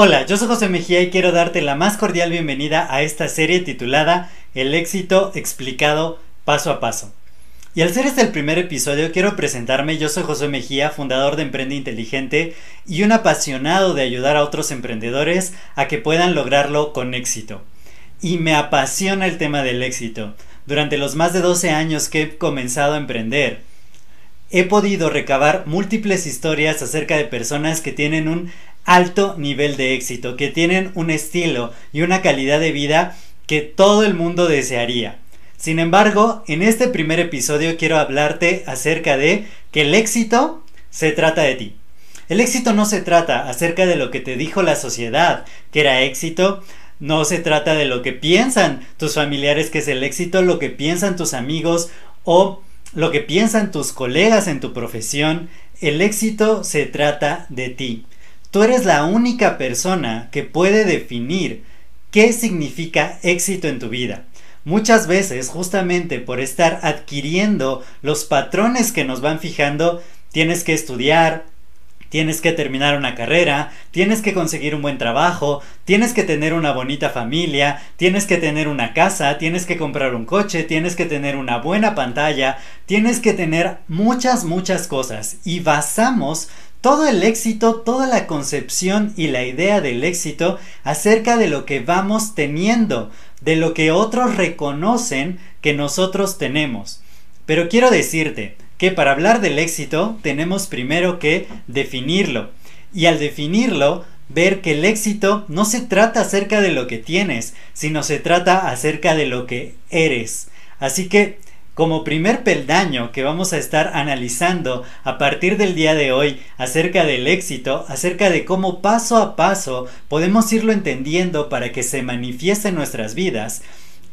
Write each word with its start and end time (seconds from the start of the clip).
Hola, 0.00 0.24
yo 0.26 0.36
soy 0.36 0.46
José 0.46 0.68
Mejía 0.68 1.02
y 1.02 1.10
quiero 1.10 1.32
darte 1.32 1.60
la 1.60 1.74
más 1.74 1.96
cordial 1.96 2.30
bienvenida 2.30 2.86
a 2.88 3.02
esta 3.02 3.26
serie 3.26 3.58
titulada 3.58 4.30
El 4.54 4.72
éxito 4.74 5.32
explicado 5.34 6.20
paso 6.44 6.70
a 6.70 6.78
paso. 6.78 7.12
Y 7.74 7.82
al 7.82 7.92
ser 7.92 8.06
este 8.06 8.22
el 8.22 8.28
primer 8.28 8.58
episodio, 8.58 9.12
quiero 9.12 9.36
presentarme. 9.36 9.98
Yo 9.98 10.08
soy 10.08 10.22
José 10.22 10.48
Mejía, 10.48 10.90
fundador 10.90 11.36
de 11.36 11.42
Emprende 11.42 11.74
Inteligente 11.74 12.54
y 12.86 13.02
un 13.02 13.12
apasionado 13.12 13.94
de 13.94 14.02
ayudar 14.02 14.36
a 14.36 14.44
otros 14.44 14.70
emprendedores 14.70 15.52
a 15.74 15.88
que 15.88 15.98
puedan 15.98 16.34
lograrlo 16.34 16.92
con 16.92 17.14
éxito. 17.14 17.62
Y 18.20 18.38
me 18.38 18.54
apasiona 18.54 19.26
el 19.26 19.36
tema 19.36 19.62
del 19.62 19.82
éxito. 19.82 20.34
Durante 20.66 20.96
los 20.96 21.14
más 21.14 21.32
de 21.32 21.40
12 21.40 21.70
años 21.70 22.08
que 22.08 22.22
he 22.22 22.38
comenzado 22.38 22.94
a 22.94 22.98
emprender, 22.98 23.62
he 24.50 24.64
podido 24.64 25.10
recabar 25.10 25.64
múltiples 25.66 26.26
historias 26.26 26.82
acerca 26.82 27.16
de 27.16 27.24
personas 27.24 27.80
que 27.80 27.92
tienen 27.92 28.28
un 28.28 28.50
alto 28.84 29.34
nivel 29.36 29.76
de 29.76 29.94
éxito, 29.94 30.36
que 30.36 30.48
tienen 30.48 30.90
un 30.94 31.10
estilo 31.10 31.72
y 31.92 32.02
una 32.02 32.22
calidad 32.22 32.58
de 32.58 32.72
vida 32.72 33.16
que 33.46 33.60
todo 33.60 34.04
el 34.04 34.14
mundo 34.14 34.48
desearía. 34.48 35.18
Sin 35.56 35.78
embargo, 35.78 36.44
en 36.46 36.62
este 36.62 36.88
primer 36.88 37.20
episodio 37.20 37.76
quiero 37.76 37.98
hablarte 37.98 38.64
acerca 38.66 39.16
de 39.16 39.46
que 39.72 39.82
el 39.82 39.94
éxito 39.94 40.64
se 40.90 41.12
trata 41.12 41.42
de 41.42 41.54
ti. 41.56 41.76
El 42.28 42.40
éxito 42.40 42.72
no 42.72 42.86
se 42.86 43.00
trata 43.00 43.48
acerca 43.48 43.86
de 43.86 43.96
lo 43.96 44.10
que 44.10 44.20
te 44.20 44.36
dijo 44.36 44.62
la 44.62 44.76
sociedad 44.76 45.44
que 45.72 45.80
era 45.80 46.02
éxito, 46.02 46.62
no 47.00 47.24
se 47.24 47.38
trata 47.38 47.74
de 47.74 47.84
lo 47.84 48.02
que 48.02 48.12
piensan 48.12 48.86
tus 48.96 49.14
familiares 49.14 49.70
que 49.70 49.78
es 49.78 49.88
el 49.88 50.02
éxito, 50.02 50.42
lo 50.42 50.58
que 50.58 50.70
piensan 50.70 51.16
tus 51.16 51.34
amigos 51.34 51.90
o 52.24 52.62
lo 52.94 53.10
que 53.10 53.20
piensan 53.20 53.70
tus 53.70 53.92
colegas 53.92 54.48
en 54.48 54.60
tu 54.60 54.72
profesión, 54.72 55.48
el 55.80 56.00
éxito 56.00 56.64
se 56.64 56.86
trata 56.86 57.46
de 57.48 57.68
ti. 57.68 58.06
Tú 58.50 58.62
eres 58.62 58.84
la 58.84 59.04
única 59.04 59.58
persona 59.58 60.28
que 60.32 60.42
puede 60.42 60.84
definir 60.84 61.64
qué 62.10 62.32
significa 62.32 63.18
éxito 63.22 63.68
en 63.68 63.78
tu 63.78 63.88
vida. 63.88 64.24
Muchas 64.64 65.06
veces, 65.06 65.48
justamente 65.48 66.18
por 66.18 66.40
estar 66.40 66.80
adquiriendo 66.82 67.84
los 68.02 68.24
patrones 68.24 68.92
que 68.92 69.04
nos 69.04 69.20
van 69.20 69.38
fijando, 69.38 70.02
tienes 70.32 70.64
que 70.64 70.74
estudiar, 70.74 71.46
tienes 72.08 72.40
que 72.40 72.52
terminar 72.52 72.96
una 72.96 73.14
carrera, 73.14 73.72
tienes 73.90 74.22
que 74.22 74.34
conseguir 74.34 74.74
un 74.74 74.82
buen 74.82 74.98
trabajo, 74.98 75.62
tienes 75.84 76.12
que 76.12 76.24
tener 76.24 76.54
una 76.54 76.72
bonita 76.72 77.10
familia, 77.10 77.82
tienes 77.96 78.26
que 78.26 78.36
tener 78.36 78.68
una 78.68 78.94
casa, 78.94 79.38
tienes 79.38 79.66
que 79.66 79.76
comprar 79.76 80.14
un 80.14 80.24
coche, 80.24 80.62
tienes 80.62 80.96
que 80.96 81.04
tener 81.04 81.36
una 81.36 81.58
buena 81.58 81.94
pantalla, 81.94 82.58
tienes 82.86 83.20
que 83.20 83.32
tener 83.32 83.78
muchas, 83.88 84.44
muchas 84.44 84.86
cosas 84.86 85.36
y 85.44 85.60
basamos 85.60 86.48
todo 86.80 87.08
el 87.08 87.22
éxito, 87.22 87.76
toda 87.76 88.06
la 88.06 88.26
concepción 88.26 89.12
y 89.16 89.28
la 89.28 89.44
idea 89.44 89.80
del 89.80 90.04
éxito 90.04 90.58
acerca 90.84 91.36
de 91.36 91.48
lo 91.48 91.64
que 91.64 91.80
vamos 91.80 92.34
teniendo, 92.34 93.10
de 93.40 93.56
lo 93.56 93.74
que 93.74 93.90
otros 93.90 94.36
reconocen 94.36 95.38
que 95.60 95.74
nosotros 95.74 96.38
tenemos. 96.38 97.02
Pero 97.46 97.68
quiero 97.68 97.90
decirte, 97.90 98.56
que 98.78 98.92
para 98.92 99.10
hablar 99.10 99.40
del 99.40 99.58
éxito 99.58 100.18
tenemos 100.22 100.66
primero 100.66 101.18
que 101.18 101.48
definirlo. 101.66 102.50
Y 102.94 103.06
al 103.06 103.18
definirlo, 103.18 104.04
ver 104.28 104.60
que 104.60 104.72
el 104.72 104.84
éxito 104.84 105.44
no 105.48 105.64
se 105.64 105.80
trata 105.80 106.20
acerca 106.20 106.60
de 106.60 106.70
lo 106.70 106.86
que 106.86 106.98
tienes, 106.98 107.54
sino 107.72 108.02
se 108.02 108.18
trata 108.18 108.68
acerca 108.68 109.14
de 109.14 109.26
lo 109.26 109.46
que 109.46 109.74
eres. 109.90 110.48
Así 110.78 111.08
que, 111.08 111.40
como 111.74 112.02
primer 112.02 112.42
peldaño 112.42 113.12
que 113.12 113.22
vamos 113.22 113.52
a 113.52 113.58
estar 113.58 113.92
analizando 113.94 114.84
a 115.04 115.16
partir 115.16 115.56
del 115.56 115.74
día 115.74 115.94
de 115.94 116.12
hoy 116.12 116.40
acerca 116.56 117.04
del 117.04 117.26
éxito, 117.26 117.84
acerca 117.88 118.30
de 118.30 118.44
cómo 118.44 118.82
paso 118.82 119.16
a 119.16 119.36
paso 119.36 119.86
podemos 120.08 120.52
irlo 120.52 120.72
entendiendo 120.72 121.48
para 121.48 121.70
que 121.70 121.84
se 121.84 122.02
manifieste 122.02 122.68
en 122.68 122.74
nuestras 122.74 123.14
vidas, 123.14 123.62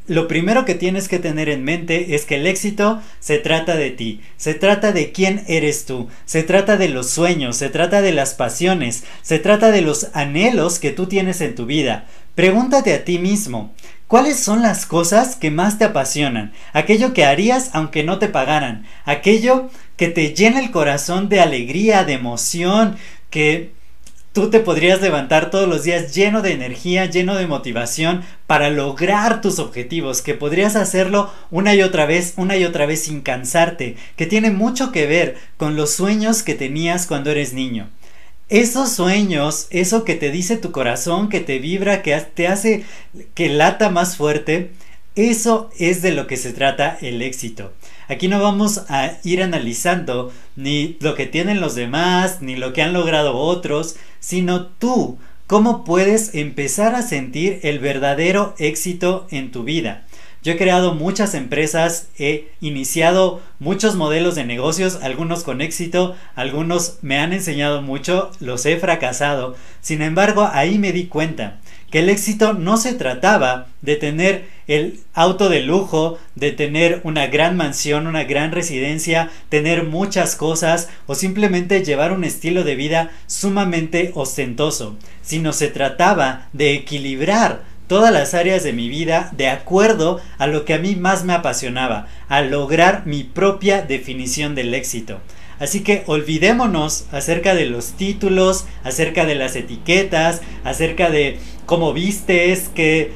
lo 0.07 0.27
primero 0.27 0.65
que 0.65 0.75
tienes 0.75 1.07
que 1.07 1.19
tener 1.19 1.49
en 1.49 1.63
mente 1.63 2.15
es 2.15 2.25
que 2.25 2.35
el 2.35 2.45
éxito 2.45 3.01
se 3.19 3.39
trata 3.39 3.75
de 3.75 3.89
ti, 3.89 4.21
se 4.37 4.53
trata 4.53 4.91
de 4.91 5.11
quién 5.11 5.43
eres 5.47 5.85
tú, 5.85 6.09
se 6.25 6.43
trata 6.43 6.77
de 6.77 6.89
los 6.89 7.09
sueños, 7.09 7.57
se 7.57 7.69
trata 7.69 8.01
de 8.01 8.11
las 8.11 8.35
pasiones, 8.35 9.03
se 9.23 9.39
trata 9.39 9.71
de 9.71 9.81
los 9.81 10.07
anhelos 10.13 10.79
que 10.79 10.91
tú 10.91 11.07
tienes 11.07 11.41
en 11.41 11.55
tu 11.55 11.65
vida. 11.65 12.05
Pregúntate 12.35 12.93
a 12.93 13.03
ti 13.03 13.17
mismo, 13.17 13.73
¿cuáles 14.07 14.39
son 14.39 14.61
las 14.61 14.85
cosas 14.85 15.35
que 15.35 15.49
más 15.49 15.79
te 15.79 15.85
apasionan? 15.85 16.53
Aquello 16.73 17.13
que 17.13 17.25
harías 17.25 17.71
aunque 17.73 18.03
no 18.03 18.19
te 18.19 18.27
pagaran, 18.27 18.85
aquello 19.05 19.69
que 19.97 20.09
te 20.09 20.35
llena 20.35 20.59
el 20.59 20.71
corazón 20.71 21.29
de 21.29 21.39
alegría, 21.39 22.03
de 22.03 22.13
emoción, 22.13 22.97
que 23.31 23.71
tú 24.35 24.49
te 24.49 24.59
podrías 24.59 25.01
levantar 25.01 25.49
todos 25.49 25.65
los 25.65 25.83
días 25.83 26.13
lleno 26.13 26.41
de 26.41 26.51
energía, 26.51 27.05
lleno 27.05 27.35
de 27.35 27.47
motivación 27.47 28.21
para 28.47 28.69
lograr 28.69 29.39
tus 29.39 29.59
objetivos, 29.59 30.21
que 30.21 30.33
podrías 30.33 30.75
hacerlo 30.75 31.31
una 31.51 31.73
y 31.73 31.81
otra 31.81 32.05
vez, 32.05 32.33
una 32.35 32.57
y 32.57 32.65
otra 32.65 32.85
vez 32.85 33.03
sin 33.03 33.21
cansarte, 33.21 33.95
que 34.17 34.25
tiene 34.25 34.51
mucho 34.51 34.91
que 34.91 35.07
ver 35.07 35.37
con 35.55 35.77
los 35.77 35.91
sueños 35.91 36.43
que 36.43 36.53
tenías 36.53 37.07
cuando 37.07 37.31
eres 37.31 37.53
niño. 37.53 37.89
Esos 38.49 38.91
sueños, 38.91 39.67
eso 39.69 40.03
que 40.03 40.15
te 40.15 40.31
dice 40.31 40.57
tu 40.57 40.73
corazón, 40.73 41.29
que 41.29 41.39
te 41.39 41.59
vibra, 41.59 42.01
que 42.01 42.19
te 42.19 42.49
hace 42.49 42.83
que 43.35 43.47
lata 43.47 43.89
más 43.89 44.17
fuerte, 44.17 44.71
eso 45.15 45.69
es 45.79 46.01
de 46.01 46.11
lo 46.11 46.27
que 46.27 46.35
se 46.35 46.51
trata 46.51 46.97
el 47.01 47.21
éxito. 47.21 47.71
Aquí 48.07 48.27
no 48.27 48.41
vamos 48.41 48.83
a 48.89 49.13
ir 49.23 49.41
analizando 49.41 50.31
ni 50.55 50.97
lo 50.99 51.15
que 51.15 51.25
tienen 51.25 51.61
los 51.61 51.75
demás, 51.75 52.41
ni 52.41 52.55
lo 52.55 52.73
que 52.73 52.81
han 52.81 52.93
logrado 52.93 53.35
otros, 53.35 53.95
sino 54.19 54.67
tú, 54.67 55.17
cómo 55.47 55.83
puedes 55.83 56.35
empezar 56.35 56.95
a 56.95 57.01
sentir 57.01 57.59
el 57.63 57.79
verdadero 57.79 58.55
éxito 58.57 59.27
en 59.31 59.51
tu 59.51 59.63
vida. 59.63 60.05
Yo 60.45 60.51
he 60.51 60.57
creado 60.57 60.93
muchas 60.93 61.33
empresas, 61.33 62.09
he 62.19 62.51
iniciado 62.61 63.41
muchos 63.57 63.95
modelos 63.95 64.35
de 64.35 64.45
negocios, 64.45 64.99
algunos 65.01 65.43
con 65.43 65.59
éxito, 65.59 66.15
algunos 66.35 66.99
me 67.01 67.17
han 67.17 67.33
enseñado 67.33 67.81
mucho, 67.81 68.29
los 68.39 68.63
he 68.67 68.77
fracasado. 68.77 69.55
Sin 69.81 70.03
embargo, 70.03 70.47
ahí 70.53 70.77
me 70.77 70.91
di 70.91 71.07
cuenta 71.07 71.57
que 71.89 71.97
el 71.97 72.09
éxito 72.09 72.53
no 72.53 72.77
se 72.77 72.93
trataba 72.93 73.65
de 73.81 73.95
tener 73.95 74.47
el 74.67 74.99
auto 75.13 75.49
de 75.49 75.61
lujo, 75.61 76.17
de 76.35 76.51
tener 76.51 77.01
una 77.03 77.27
gran 77.27 77.55
mansión, 77.55 78.07
una 78.07 78.23
gran 78.23 78.51
residencia, 78.51 79.29
tener 79.49 79.83
muchas 79.83 80.35
cosas 80.35 80.89
o 81.05 81.15
simplemente 81.15 81.83
llevar 81.83 82.11
un 82.11 82.23
estilo 82.23 82.63
de 82.63 82.75
vida 82.75 83.11
sumamente 83.27 84.11
ostentoso, 84.15 84.97
sino 85.21 85.53
se 85.53 85.67
trataba 85.67 86.47
de 86.53 86.73
equilibrar 86.73 87.63
todas 87.87 88.11
las 88.11 88.33
áreas 88.33 88.63
de 88.63 88.73
mi 88.73 88.89
vida 88.89 89.31
de 89.37 89.49
acuerdo 89.49 90.19
a 90.37 90.47
lo 90.47 90.65
que 90.65 90.73
a 90.73 90.79
mí 90.79 90.95
más 90.95 91.23
me 91.23 91.33
apasionaba, 91.33 92.07
a 92.27 92.41
lograr 92.41 93.05
mi 93.05 93.23
propia 93.23 93.81
definición 93.81 94.55
del 94.55 94.73
éxito. 94.73 95.19
Así 95.59 95.81
que 95.81 96.03
olvidémonos 96.07 97.05
acerca 97.11 97.55
de 97.55 97.65
los 97.65 97.93
títulos, 97.93 98.65
acerca 98.83 99.25
de 99.25 99.35
las 99.35 99.55
etiquetas, 99.55 100.41
acerca 100.65 101.09
de 101.09 101.39
cómo 101.65 101.93
vistes, 101.93 102.69
qué, 102.75 103.13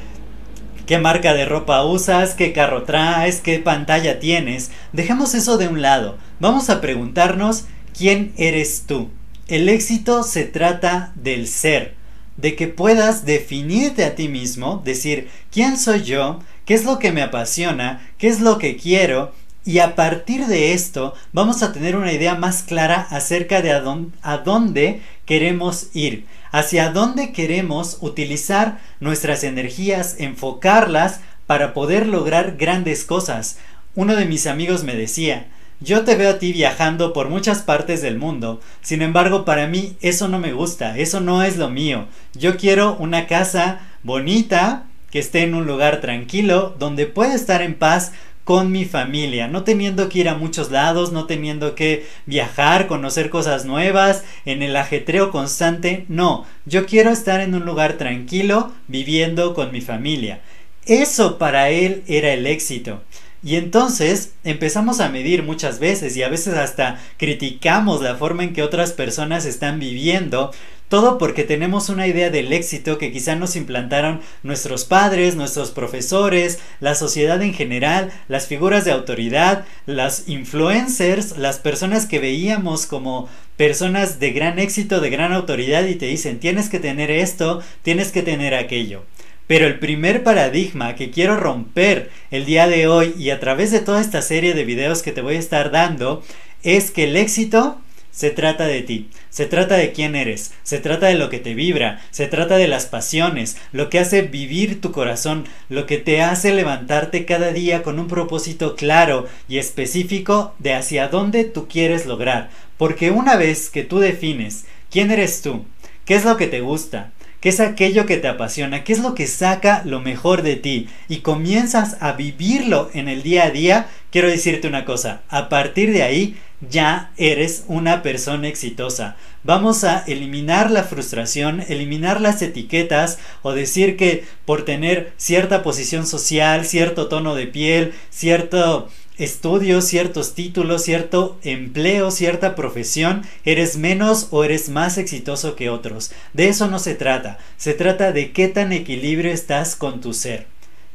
qué 0.90 0.98
marca 0.98 1.34
de 1.34 1.44
ropa 1.44 1.84
usas, 1.84 2.34
qué 2.34 2.52
carro 2.52 2.82
traes, 2.82 3.40
qué 3.40 3.60
pantalla 3.60 4.18
tienes. 4.18 4.72
Dejemos 4.92 5.34
eso 5.36 5.56
de 5.56 5.68
un 5.68 5.82
lado. 5.82 6.18
Vamos 6.40 6.68
a 6.68 6.80
preguntarnos 6.80 7.66
quién 7.96 8.32
eres 8.36 8.86
tú. 8.88 9.08
El 9.46 9.68
éxito 9.68 10.24
se 10.24 10.46
trata 10.46 11.12
del 11.14 11.46
ser, 11.46 11.94
de 12.36 12.56
que 12.56 12.66
puedas 12.66 13.24
definirte 13.24 14.04
a 14.04 14.16
ti 14.16 14.26
mismo, 14.26 14.82
decir 14.84 15.28
quién 15.52 15.78
soy 15.78 16.02
yo, 16.02 16.40
qué 16.64 16.74
es 16.74 16.84
lo 16.84 16.98
que 16.98 17.12
me 17.12 17.22
apasiona, 17.22 18.10
qué 18.18 18.26
es 18.26 18.40
lo 18.40 18.58
que 18.58 18.76
quiero, 18.76 19.32
y 19.64 19.78
a 19.78 19.94
partir 19.94 20.48
de 20.48 20.72
esto 20.72 21.14
vamos 21.32 21.62
a 21.62 21.72
tener 21.72 21.94
una 21.94 22.12
idea 22.12 22.34
más 22.34 22.64
clara 22.64 23.06
acerca 23.10 23.62
de 23.62 23.70
a 23.70 24.38
dónde, 24.38 25.02
queremos 25.24 25.90
ir, 25.94 26.26
hacia 26.50 26.90
dónde 26.90 27.32
queremos 27.32 27.98
utilizar 28.00 28.78
nuestras 29.00 29.44
energías, 29.44 30.16
enfocarlas 30.18 31.20
para 31.46 31.74
poder 31.74 32.06
lograr 32.06 32.56
grandes 32.56 33.04
cosas. 33.04 33.58
Uno 33.94 34.16
de 34.16 34.24
mis 34.24 34.46
amigos 34.46 34.84
me 34.84 34.94
decía, 34.94 35.48
yo 35.80 36.04
te 36.04 36.14
veo 36.14 36.30
a 36.30 36.38
ti 36.38 36.52
viajando 36.52 37.12
por 37.12 37.28
muchas 37.28 37.62
partes 37.62 38.02
del 38.02 38.18
mundo, 38.18 38.60
sin 38.82 39.02
embargo 39.02 39.44
para 39.44 39.66
mí 39.66 39.96
eso 40.00 40.28
no 40.28 40.38
me 40.38 40.52
gusta, 40.52 40.98
eso 40.98 41.20
no 41.20 41.42
es 41.42 41.56
lo 41.56 41.70
mío. 41.70 42.06
Yo 42.34 42.56
quiero 42.56 42.96
una 42.96 43.26
casa 43.26 43.80
bonita, 44.02 44.84
que 45.10 45.18
esté 45.18 45.42
en 45.42 45.54
un 45.54 45.66
lugar 45.66 46.00
tranquilo, 46.00 46.76
donde 46.78 47.06
pueda 47.06 47.34
estar 47.34 47.62
en 47.62 47.74
paz 47.74 48.12
con 48.44 48.72
mi 48.72 48.84
familia, 48.84 49.48
no 49.48 49.64
teniendo 49.64 50.08
que 50.08 50.20
ir 50.20 50.28
a 50.28 50.34
muchos 50.34 50.70
lados, 50.70 51.12
no 51.12 51.26
teniendo 51.26 51.74
que 51.74 52.06
viajar, 52.26 52.86
conocer 52.86 53.30
cosas 53.30 53.64
nuevas, 53.64 54.24
en 54.44 54.62
el 54.62 54.76
ajetreo 54.76 55.30
constante, 55.30 56.04
no, 56.08 56.46
yo 56.66 56.86
quiero 56.86 57.10
estar 57.10 57.40
en 57.40 57.54
un 57.54 57.64
lugar 57.64 57.94
tranquilo, 57.94 58.72
viviendo 58.88 59.54
con 59.54 59.72
mi 59.72 59.80
familia. 59.80 60.40
Eso 60.86 61.38
para 61.38 61.70
él 61.70 62.02
era 62.06 62.32
el 62.32 62.46
éxito. 62.46 63.02
Y 63.42 63.56
entonces 63.56 64.32
empezamos 64.44 65.00
a 65.00 65.08
medir 65.08 65.42
muchas 65.42 65.78
veces 65.78 66.16
y 66.16 66.22
a 66.22 66.28
veces 66.28 66.54
hasta 66.54 67.00
criticamos 67.16 68.02
la 68.02 68.16
forma 68.16 68.44
en 68.44 68.52
que 68.52 68.62
otras 68.62 68.92
personas 68.92 69.46
están 69.46 69.78
viviendo 69.78 70.50
todo 70.90 71.18
porque 71.18 71.44
tenemos 71.44 71.88
una 71.88 72.08
idea 72.08 72.30
del 72.30 72.52
éxito 72.52 72.98
que 72.98 73.12
quizá 73.12 73.36
nos 73.36 73.54
implantaron 73.54 74.20
nuestros 74.42 74.84
padres, 74.84 75.36
nuestros 75.36 75.70
profesores, 75.70 76.58
la 76.80 76.96
sociedad 76.96 77.40
en 77.42 77.54
general, 77.54 78.10
las 78.26 78.48
figuras 78.48 78.84
de 78.84 78.90
autoridad, 78.90 79.64
las 79.86 80.28
influencers, 80.28 81.38
las 81.38 81.60
personas 81.60 82.06
que 82.06 82.18
veíamos 82.18 82.86
como 82.86 83.28
personas 83.56 84.18
de 84.18 84.32
gran 84.32 84.58
éxito, 84.58 85.00
de 85.00 85.10
gran 85.10 85.32
autoridad 85.32 85.84
y 85.84 85.94
te 85.94 86.06
dicen 86.06 86.40
tienes 86.40 86.68
que 86.68 86.80
tener 86.80 87.12
esto, 87.12 87.62
tienes 87.82 88.10
que 88.10 88.22
tener 88.22 88.56
aquello. 88.56 89.04
Pero 89.50 89.66
el 89.66 89.80
primer 89.80 90.22
paradigma 90.22 90.94
que 90.94 91.10
quiero 91.10 91.36
romper 91.36 92.12
el 92.30 92.44
día 92.44 92.68
de 92.68 92.86
hoy 92.86 93.16
y 93.18 93.30
a 93.30 93.40
través 93.40 93.72
de 93.72 93.80
toda 93.80 94.00
esta 94.00 94.22
serie 94.22 94.54
de 94.54 94.64
videos 94.64 95.02
que 95.02 95.10
te 95.10 95.22
voy 95.22 95.34
a 95.34 95.40
estar 95.40 95.72
dando 95.72 96.22
es 96.62 96.92
que 96.92 97.02
el 97.02 97.16
éxito 97.16 97.80
se 98.12 98.30
trata 98.30 98.68
de 98.68 98.82
ti, 98.82 99.10
se 99.28 99.46
trata 99.46 99.74
de 99.74 99.90
quién 99.90 100.14
eres, 100.14 100.52
se 100.62 100.78
trata 100.78 101.08
de 101.08 101.16
lo 101.16 101.30
que 101.30 101.40
te 101.40 101.54
vibra, 101.54 102.00
se 102.12 102.28
trata 102.28 102.58
de 102.58 102.68
las 102.68 102.86
pasiones, 102.86 103.56
lo 103.72 103.90
que 103.90 103.98
hace 103.98 104.22
vivir 104.22 104.80
tu 104.80 104.92
corazón, 104.92 105.46
lo 105.68 105.84
que 105.84 105.98
te 105.98 106.22
hace 106.22 106.54
levantarte 106.54 107.24
cada 107.24 107.50
día 107.50 107.82
con 107.82 107.98
un 107.98 108.06
propósito 108.06 108.76
claro 108.76 109.26
y 109.48 109.58
específico 109.58 110.54
de 110.60 110.74
hacia 110.74 111.08
dónde 111.08 111.42
tú 111.42 111.66
quieres 111.66 112.06
lograr. 112.06 112.50
Porque 112.76 113.10
una 113.10 113.34
vez 113.34 113.68
que 113.68 113.82
tú 113.82 113.98
defines 113.98 114.66
quién 114.92 115.10
eres 115.10 115.42
tú, 115.42 115.64
qué 116.04 116.14
es 116.14 116.24
lo 116.24 116.36
que 116.36 116.46
te 116.46 116.60
gusta, 116.60 117.10
qué 117.40 117.48
es 117.48 117.60
aquello 117.60 118.06
que 118.06 118.16
te 118.16 118.28
apasiona, 118.28 118.84
qué 118.84 118.92
es 118.92 119.00
lo 119.00 119.14
que 119.14 119.26
saca 119.26 119.82
lo 119.84 120.00
mejor 120.00 120.42
de 120.42 120.56
ti 120.56 120.88
y 121.08 121.18
comienzas 121.18 121.96
a 122.00 122.12
vivirlo 122.12 122.90
en 122.94 123.08
el 123.08 123.22
día 123.22 123.44
a 123.44 123.50
día, 123.50 123.88
quiero 124.10 124.28
decirte 124.28 124.68
una 124.68 124.84
cosa, 124.84 125.22
a 125.28 125.48
partir 125.48 125.92
de 125.92 126.02
ahí 126.02 126.36
ya 126.68 127.12
eres 127.16 127.64
una 127.68 128.02
persona 128.02 128.48
exitosa. 128.48 129.16
Vamos 129.42 129.84
a 129.84 130.04
eliminar 130.06 130.70
la 130.70 130.84
frustración, 130.84 131.64
eliminar 131.68 132.20
las 132.20 132.42
etiquetas 132.42 133.18
o 133.40 133.52
decir 133.52 133.96
que 133.96 134.24
por 134.44 134.66
tener 134.66 135.12
cierta 135.16 135.62
posición 135.62 136.06
social, 136.06 136.66
cierto 136.66 137.08
tono 137.08 137.34
de 137.34 137.46
piel, 137.46 137.94
cierto 138.10 138.90
estudio, 139.20 139.82
ciertos 139.82 140.34
títulos, 140.34 140.82
cierto 140.82 141.38
empleo, 141.42 142.10
cierta 142.10 142.54
profesión, 142.54 143.22
eres 143.44 143.76
menos 143.76 144.28
o 144.30 144.44
eres 144.44 144.68
más 144.68 144.98
exitoso 144.98 145.54
que 145.56 145.70
otros. 145.70 146.10
De 146.32 146.48
eso 146.48 146.68
no 146.68 146.78
se 146.78 146.94
trata. 146.94 147.38
Se 147.56 147.74
trata 147.74 148.12
de 148.12 148.32
qué 148.32 148.48
tan 148.48 148.72
equilibrio 148.72 149.30
estás 149.30 149.76
con 149.76 150.00
tu 150.00 150.14
ser, 150.14 150.46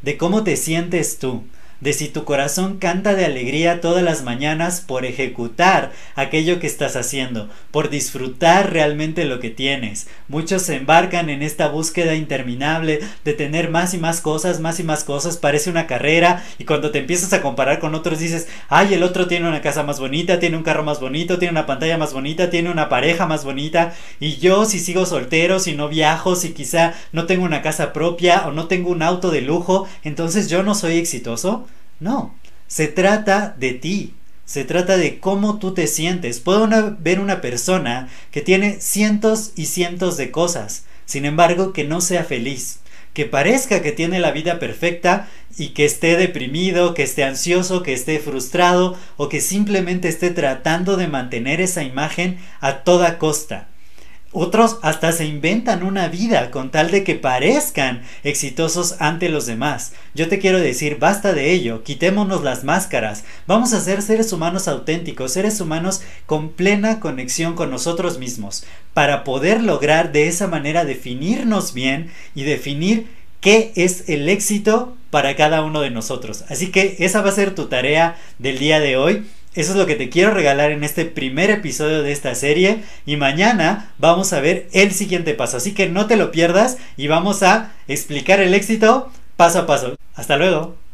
de 0.01 0.17
cómo 0.17 0.43
te 0.43 0.57
sientes 0.57 1.19
tú 1.19 1.43
de 1.81 1.93
si 1.93 2.07
tu 2.07 2.23
corazón 2.23 2.77
canta 2.77 3.13
de 3.13 3.25
alegría 3.25 3.81
todas 3.81 4.03
las 4.03 4.23
mañanas 4.23 4.81
por 4.81 5.05
ejecutar 5.05 5.91
aquello 6.15 6.59
que 6.59 6.67
estás 6.67 6.95
haciendo, 6.95 7.49
por 7.71 7.89
disfrutar 7.89 8.71
realmente 8.71 9.25
lo 9.25 9.39
que 9.39 9.49
tienes. 9.49 10.07
Muchos 10.27 10.63
se 10.63 10.75
embarcan 10.75 11.29
en 11.29 11.41
esta 11.41 11.67
búsqueda 11.67 12.15
interminable 12.15 13.01
de 13.23 13.33
tener 13.33 13.69
más 13.69 13.93
y 13.93 13.97
más 13.97 14.21
cosas, 14.21 14.59
más 14.59 14.79
y 14.79 14.83
más 14.83 15.03
cosas, 15.03 15.37
parece 15.37 15.69
una 15.69 15.87
carrera 15.87 16.43
y 16.57 16.65
cuando 16.65 16.91
te 16.91 16.99
empiezas 16.99 17.33
a 17.33 17.41
comparar 17.41 17.79
con 17.79 17.95
otros 17.95 18.19
dices, 18.19 18.47
ay, 18.69 18.93
el 18.93 19.03
otro 19.03 19.27
tiene 19.27 19.47
una 19.47 19.61
casa 19.61 19.83
más 19.83 19.99
bonita, 19.99 20.39
tiene 20.39 20.57
un 20.57 20.63
carro 20.63 20.83
más 20.83 20.99
bonito, 20.99 21.37
tiene 21.37 21.51
una 21.51 21.65
pantalla 21.65 21.97
más 21.97 22.13
bonita, 22.13 22.49
tiene 22.49 22.69
una 22.69 22.89
pareja 22.89 23.25
más 23.25 23.43
bonita 23.43 23.93
y 24.19 24.37
yo 24.37 24.65
si 24.65 24.79
sigo 24.79 25.05
soltero, 25.05 25.59
si 25.59 25.73
no 25.73 25.89
viajo, 25.89 26.35
si 26.35 26.53
quizá 26.53 26.93
no 27.11 27.25
tengo 27.25 27.45
una 27.45 27.61
casa 27.61 27.93
propia 27.93 28.47
o 28.47 28.51
no 28.51 28.67
tengo 28.67 28.89
un 28.89 29.01
auto 29.01 29.31
de 29.31 29.41
lujo, 29.41 29.87
entonces 30.03 30.49
yo 30.49 30.63
no 30.63 30.75
soy 30.75 30.97
exitoso. 30.97 31.64
No, 31.99 32.35
se 32.67 32.87
trata 32.87 33.55
de 33.57 33.73
ti, 33.73 34.13
se 34.45 34.63
trata 34.63 34.97
de 34.97 35.19
cómo 35.19 35.59
tú 35.59 35.73
te 35.73 35.87
sientes. 35.87 36.39
Puedo 36.39 36.67
ver 36.99 37.19
una 37.19 37.41
persona 37.41 38.09
que 38.31 38.41
tiene 38.41 38.79
cientos 38.79 39.51
y 39.55 39.65
cientos 39.65 40.17
de 40.17 40.31
cosas, 40.31 40.85
sin 41.05 41.25
embargo 41.25 41.73
que 41.73 41.83
no 41.83 42.01
sea 42.01 42.23
feliz, 42.23 42.79
que 43.13 43.25
parezca 43.25 43.81
que 43.81 43.91
tiene 43.91 44.19
la 44.19 44.31
vida 44.31 44.59
perfecta 44.59 45.29
y 45.57 45.69
que 45.69 45.85
esté 45.85 46.17
deprimido, 46.17 46.93
que 46.93 47.03
esté 47.03 47.23
ansioso, 47.23 47.81
que 47.81 47.93
esté 47.93 48.19
frustrado 48.19 48.97
o 49.15 49.29
que 49.29 49.39
simplemente 49.39 50.09
esté 50.09 50.31
tratando 50.31 50.97
de 50.97 51.07
mantener 51.07 51.61
esa 51.61 51.83
imagen 51.83 52.39
a 52.59 52.83
toda 52.83 53.17
costa. 53.17 53.69
Otros 54.37 54.79
hasta 54.81 55.13
se 55.13 55.25
inventan 55.25 55.81
una 55.81 56.09
vida 56.09 56.51
con 56.51 56.69
tal 56.69 56.91
de 56.91 57.05
que 57.05 57.15
parezcan 57.15 58.01
exitosos 58.25 58.97
ante 58.99 59.29
los 59.29 59.45
demás. 59.45 59.93
Yo 60.13 60.27
te 60.27 60.39
quiero 60.39 60.59
decir, 60.59 60.97
basta 60.99 61.31
de 61.31 61.53
ello, 61.53 61.83
quitémonos 61.83 62.43
las 62.43 62.65
máscaras, 62.65 63.23
vamos 63.47 63.71
a 63.71 63.79
ser 63.79 64.01
seres 64.01 64.33
humanos 64.33 64.67
auténticos, 64.67 65.31
seres 65.31 65.61
humanos 65.61 66.01
con 66.25 66.49
plena 66.49 66.99
conexión 66.99 67.55
con 67.55 67.71
nosotros 67.71 68.19
mismos, 68.19 68.65
para 68.93 69.23
poder 69.23 69.63
lograr 69.63 70.11
de 70.11 70.27
esa 70.27 70.47
manera 70.47 70.83
definirnos 70.83 71.73
bien 71.73 72.11
y 72.35 72.43
definir 72.43 73.07
qué 73.39 73.71
es 73.77 74.09
el 74.09 74.27
éxito 74.27 74.97
para 75.11 75.37
cada 75.37 75.63
uno 75.63 75.79
de 75.79 75.91
nosotros. 75.91 76.43
Así 76.49 76.71
que 76.71 76.97
esa 76.99 77.21
va 77.21 77.29
a 77.29 77.33
ser 77.33 77.55
tu 77.55 77.67
tarea 77.67 78.17
del 78.37 78.59
día 78.59 78.81
de 78.81 78.97
hoy. 78.97 79.25
Eso 79.55 79.71
es 79.71 79.77
lo 79.77 79.85
que 79.85 79.95
te 79.95 80.09
quiero 80.09 80.31
regalar 80.31 80.71
en 80.71 80.83
este 80.83 81.05
primer 81.05 81.49
episodio 81.49 82.03
de 82.03 82.11
esta 82.11 82.35
serie 82.35 82.83
y 83.05 83.15
mañana 83.15 83.91
vamos 83.97 84.33
a 84.33 84.41
ver 84.41 84.67
el 84.73 84.91
siguiente 84.91 85.33
paso. 85.33 85.57
Así 85.57 85.73
que 85.73 85.87
no 85.87 86.07
te 86.07 86.17
lo 86.17 86.31
pierdas 86.31 86.77
y 86.97 87.07
vamos 87.07 87.41
a 87.41 87.71
explicar 87.87 88.41
el 88.41 88.53
éxito 88.53 89.09
paso 89.37 89.59
a 89.59 89.65
paso. 89.65 89.95
Hasta 90.15 90.35
luego. 90.35 90.84